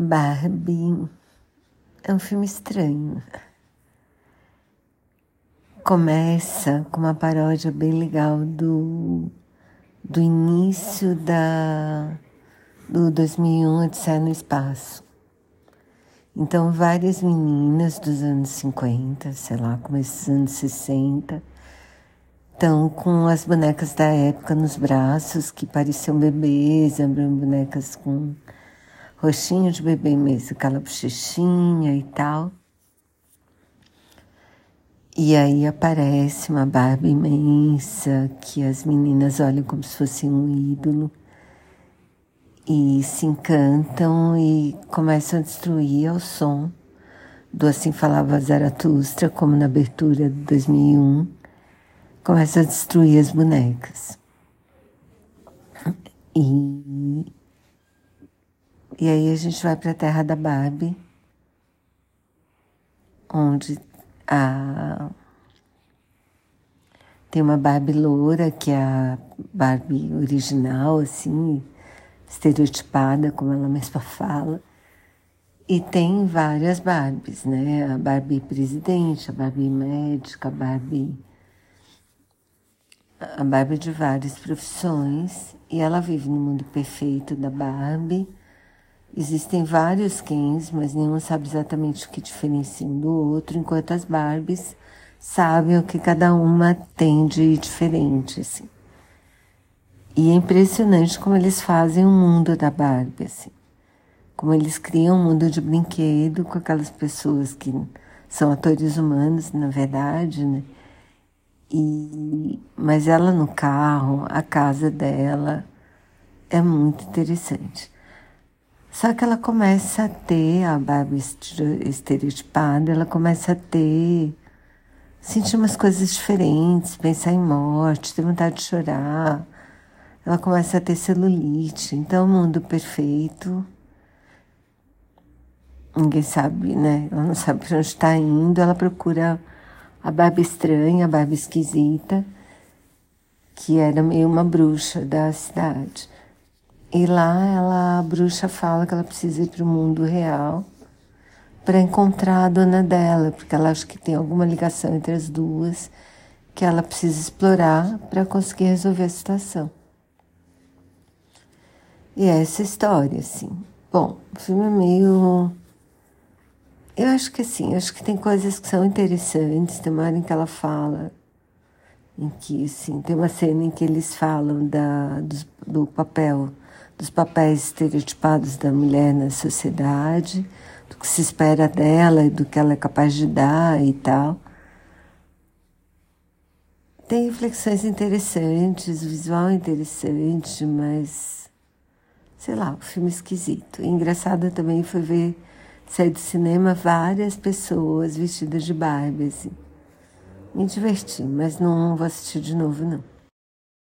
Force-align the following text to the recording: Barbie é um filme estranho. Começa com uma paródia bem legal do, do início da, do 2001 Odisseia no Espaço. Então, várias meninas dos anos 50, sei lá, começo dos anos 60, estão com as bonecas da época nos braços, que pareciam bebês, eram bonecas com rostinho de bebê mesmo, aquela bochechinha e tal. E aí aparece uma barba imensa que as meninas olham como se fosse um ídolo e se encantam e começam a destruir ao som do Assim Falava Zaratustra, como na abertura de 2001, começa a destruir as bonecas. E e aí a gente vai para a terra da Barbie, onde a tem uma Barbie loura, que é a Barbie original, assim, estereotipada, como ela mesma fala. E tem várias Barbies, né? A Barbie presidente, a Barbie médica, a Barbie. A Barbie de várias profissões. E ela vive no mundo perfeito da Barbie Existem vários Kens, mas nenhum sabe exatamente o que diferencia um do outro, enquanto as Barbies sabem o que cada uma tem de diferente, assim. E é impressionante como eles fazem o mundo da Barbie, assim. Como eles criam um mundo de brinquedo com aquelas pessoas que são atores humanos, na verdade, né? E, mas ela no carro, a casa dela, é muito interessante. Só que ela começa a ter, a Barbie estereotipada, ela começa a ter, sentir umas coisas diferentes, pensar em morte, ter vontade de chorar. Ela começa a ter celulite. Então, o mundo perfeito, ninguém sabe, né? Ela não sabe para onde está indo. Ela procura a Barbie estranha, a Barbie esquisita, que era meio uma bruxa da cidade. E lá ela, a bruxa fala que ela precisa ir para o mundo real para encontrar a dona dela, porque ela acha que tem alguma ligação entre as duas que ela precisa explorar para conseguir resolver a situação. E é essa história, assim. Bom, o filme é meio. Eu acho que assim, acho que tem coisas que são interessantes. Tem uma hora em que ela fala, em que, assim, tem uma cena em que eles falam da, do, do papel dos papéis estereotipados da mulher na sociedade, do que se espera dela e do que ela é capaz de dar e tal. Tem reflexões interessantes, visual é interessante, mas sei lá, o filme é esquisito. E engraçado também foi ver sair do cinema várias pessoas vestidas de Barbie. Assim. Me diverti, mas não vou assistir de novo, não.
Barbie 0.00 1.08
é 2.02 2.12
um 2.12 2.18
filme 2.18 2.46
estranho. 2.46 3.22
Começa 5.84 6.86
com 6.90 7.00
uma 7.00 7.14
paródia 7.14 7.70
bem 7.70 7.92
legal 7.92 8.38
do, 8.38 9.30
do 10.02 10.20
início 10.20 11.14
da, 11.14 12.16
do 12.88 13.10
2001 13.10 13.84
Odisseia 13.84 14.20
no 14.20 14.30
Espaço. 14.30 15.04
Então, 16.34 16.72
várias 16.72 17.22
meninas 17.22 17.98
dos 17.98 18.22
anos 18.22 18.48
50, 18.50 19.32
sei 19.32 19.56
lá, 19.58 19.78
começo 19.82 20.18
dos 20.18 20.28
anos 20.28 20.50
60, 20.52 21.42
estão 22.54 22.88
com 22.88 23.26
as 23.26 23.44
bonecas 23.44 23.92
da 23.92 24.06
época 24.06 24.54
nos 24.54 24.76
braços, 24.76 25.50
que 25.50 25.66
pareciam 25.66 26.18
bebês, 26.18 27.00
eram 27.00 27.34
bonecas 27.34 27.96
com 27.96 28.34
rostinho 29.20 29.70
de 29.70 29.82
bebê 29.82 30.16
mesmo, 30.16 30.56
aquela 30.56 30.80
bochechinha 30.80 31.94
e 31.94 32.02
tal. 32.02 32.50
E 35.16 35.36
aí 35.36 35.66
aparece 35.66 36.50
uma 36.50 36.64
barba 36.64 37.06
imensa 37.06 38.30
que 38.40 38.62
as 38.62 38.84
meninas 38.84 39.38
olham 39.38 39.62
como 39.62 39.82
se 39.82 39.96
fosse 39.96 40.26
um 40.26 40.48
ídolo 40.72 41.10
e 42.66 43.02
se 43.02 43.26
encantam 43.26 44.38
e 44.38 44.76
começam 44.88 45.40
a 45.40 45.42
destruir 45.42 46.08
ao 46.08 46.20
som 46.20 46.70
do 47.52 47.66
Assim 47.66 47.92
Falava 47.92 48.40
Zaratustra, 48.40 49.28
como 49.28 49.56
na 49.56 49.66
abertura 49.66 50.30
de 50.30 50.44
2001, 50.44 51.26
começa 52.22 52.60
a 52.60 52.64
destruir 52.64 53.18
as 53.18 53.32
bonecas. 53.32 54.18
E 56.34 56.40
e 59.00 59.08
aí 59.08 59.32
a 59.32 59.34
gente 59.34 59.62
vai 59.62 59.74
para 59.76 59.92
a 59.92 59.94
terra 59.94 60.22
da 60.22 60.36
Barbie, 60.36 60.94
onde 63.32 63.78
a 64.26 65.10
tem 67.30 67.40
uma 67.40 67.56
Barbie 67.56 67.94
loura, 67.94 68.50
que 68.50 68.70
é 68.70 68.82
a 68.82 69.18
Barbie 69.54 70.12
original, 70.12 70.98
assim, 70.98 71.62
estereotipada, 72.28 73.32
como 73.32 73.54
ela 73.54 73.68
mesma 73.68 74.00
fala. 74.00 74.60
E 75.66 75.80
tem 75.80 76.26
várias 76.26 76.80
Barbies, 76.80 77.44
né? 77.44 77.94
A 77.94 77.96
Barbie 77.96 78.40
presidente, 78.40 79.30
a 79.30 79.32
Barbie 79.32 79.70
médica, 79.70 80.48
a 80.48 80.50
Barbie. 80.50 81.16
A 83.20 83.44
Barbie 83.44 83.78
de 83.78 83.92
várias 83.92 84.38
profissões. 84.38 85.54
E 85.70 85.80
ela 85.80 86.00
vive 86.00 86.28
no 86.28 86.40
mundo 86.40 86.64
perfeito 86.64 87.36
da 87.36 87.48
Barbie 87.48 88.28
Existem 89.16 89.64
vários 89.64 90.20
Kens, 90.20 90.70
mas 90.70 90.94
nenhum 90.94 91.18
sabe 91.18 91.48
exatamente 91.48 92.06
o 92.06 92.10
que 92.10 92.20
diferencia 92.20 92.86
um 92.86 93.00
do 93.00 93.10
outro, 93.10 93.58
enquanto 93.58 93.92
as 93.92 94.04
Barbies 94.04 94.76
sabem 95.18 95.78
o 95.78 95.82
que 95.82 95.98
cada 95.98 96.32
uma 96.34 96.74
tem 96.96 97.26
de 97.26 97.58
diferente, 97.58 98.40
assim. 98.40 98.68
E 100.16 100.30
é 100.30 100.34
impressionante 100.34 101.18
como 101.18 101.36
eles 101.36 101.60
fazem 101.60 102.04
o 102.06 102.10
mundo 102.10 102.56
da 102.56 102.70
Barbie, 102.70 103.24
assim. 103.24 103.50
Como 104.36 104.54
eles 104.54 104.78
criam 104.78 105.16
um 105.16 105.24
mundo 105.24 105.50
de 105.50 105.60
brinquedo 105.60 106.44
com 106.44 106.58
aquelas 106.58 106.90
pessoas 106.90 107.52
que 107.52 107.72
são 108.28 108.50
atores 108.52 108.96
humanos, 108.96 109.52
na 109.52 109.68
verdade, 109.68 110.44
né? 110.44 110.62
E, 111.72 112.60
mas 112.76 113.06
ela 113.06 113.32
no 113.32 113.46
carro, 113.48 114.24
a 114.28 114.42
casa 114.42 114.90
dela, 114.90 115.64
é 116.48 116.60
muito 116.62 117.04
interessante. 117.04 117.90
Só 118.90 119.14
que 119.14 119.24
ela 119.24 119.36
começa 119.36 120.04
a 120.04 120.08
ter, 120.08 120.64
a 120.64 120.78
Barbie 120.78 121.22
estereotipada, 121.86 122.92
ela 122.92 123.06
começa 123.06 123.52
a 123.52 123.54
ter, 123.54 124.36
sentir 125.20 125.56
umas 125.56 125.76
coisas 125.76 126.12
diferentes, 126.12 126.96
pensar 126.96 127.32
em 127.32 127.38
morte, 127.38 128.12
ter 128.14 128.22
vontade 128.22 128.56
de 128.56 128.62
chorar. 128.62 129.46
Ela 130.26 130.38
começa 130.38 130.78
a 130.78 130.80
ter 130.80 130.96
celulite. 130.96 131.94
Então, 131.96 132.26
o 132.26 132.28
mundo 132.28 132.60
perfeito, 132.60 133.64
ninguém 135.96 136.22
sabe, 136.22 136.74
né? 136.74 137.08
Ela 137.10 137.22
não 137.22 137.34
sabe 137.34 137.64
para 137.64 137.78
onde 137.78 137.86
está 137.86 138.16
indo. 138.16 138.60
Ela 138.60 138.74
procura 138.74 139.40
a 140.02 140.10
Barbie 140.10 140.42
estranha, 140.42 141.04
a 141.04 141.08
Barbie 141.08 141.34
esquisita, 141.34 142.24
que 143.54 143.78
era 143.78 144.02
meio 144.02 144.28
uma 144.28 144.44
bruxa 144.44 145.04
da 145.04 145.32
cidade. 145.32 146.08
E 146.92 147.06
lá 147.06 147.46
ela, 147.46 147.98
a 148.00 148.02
bruxa 148.02 148.48
fala 148.48 148.84
que 148.84 148.92
ela 148.92 149.04
precisa 149.04 149.42
ir 149.42 149.48
para 149.48 149.62
o 149.62 149.66
mundo 149.66 150.02
real 150.02 150.64
para 151.64 151.78
encontrar 151.78 152.46
a 152.46 152.48
dona 152.48 152.82
dela, 152.82 153.30
porque 153.30 153.54
ela 153.54 153.70
acha 153.70 153.86
que 153.86 153.98
tem 153.98 154.14
alguma 154.14 154.44
ligação 154.44 154.96
entre 154.96 155.12
as 155.12 155.28
duas 155.28 155.90
que 156.52 156.64
ela 156.64 156.82
precisa 156.82 157.20
explorar 157.20 157.98
para 158.10 158.26
conseguir 158.26 158.64
resolver 158.64 159.04
a 159.04 159.08
situação. 159.08 159.70
E 162.16 162.24
é 162.26 162.42
essa 162.42 162.62
história, 162.62 163.20
assim. 163.20 163.50
Bom, 163.92 164.18
o 164.36 164.40
filme 164.40 164.64
é 164.64 164.70
meio. 164.70 165.52
Eu 166.96 167.08
acho 167.08 167.30
que 167.30 167.42
assim, 167.42 167.74
acho 167.76 167.94
que 167.94 168.02
tem 168.02 168.16
coisas 168.16 168.58
que 168.58 168.66
são 168.66 168.84
interessantes. 168.84 169.78
Tem 169.78 169.92
uma 169.92 170.02
hora 170.02 170.16
em 170.16 170.22
que 170.22 170.32
ela 170.32 170.46
fala, 170.46 171.12
em 172.18 172.28
que, 172.28 172.64
assim, 172.64 173.00
tem 173.00 173.14
uma 173.14 173.28
cena 173.28 173.64
em 173.64 173.70
que 173.70 173.84
eles 173.84 174.14
falam 174.14 174.66
da, 174.66 175.20
do, 175.20 175.36
do 175.66 175.86
papel 175.86 176.50
dos 177.00 177.08
papéis 177.08 177.64
estereotipados 177.64 178.58
da 178.58 178.70
mulher 178.70 179.14
na 179.14 179.30
sociedade, 179.30 180.46
do 180.90 180.98
que 180.98 181.06
se 181.06 181.22
espera 181.22 181.66
dela 181.66 182.22
e 182.22 182.28
do 182.28 182.44
que 182.44 182.58
ela 182.58 182.74
é 182.74 182.76
capaz 182.76 183.14
de 183.14 183.26
dar 183.26 183.82
e 183.82 183.94
tal. 183.94 184.38
Tem 187.08 187.26
reflexões 187.26 187.86
interessantes, 187.86 189.02
visual 189.02 189.48
é 189.48 189.54
interessante, 189.54 190.66
mas 190.66 191.48
sei 192.36 192.54
lá, 192.54 192.76
o 192.78 192.84
filme 192.84 193.08
é 193.08 193.12
esquisito. 193.12 193.80
E 193.80 193.86
engraçado 193.86 194.50
também 194.50 194.82
foi 194.82 195.00
ver 195.00 195.38
sair 195.86 196.10
do 196.10 196.18
cinema 196.18 196.74
várias 196.74 197.34
pessoas 197.34 198.14
vestidas 198.14 198.64
de 198.64 198.74
Barbie. 198.74 199.28
Assim. 199.28 199.50
Me 200.54 200.66
diverti, 200.66 201.22
mas 201.22 201.58
não 201.58 201.96
vou 201.96 202.06
assistir 202.06 202.40
de 202.40 202.54
novo, 202.54 202.84
não. 202.84 203.09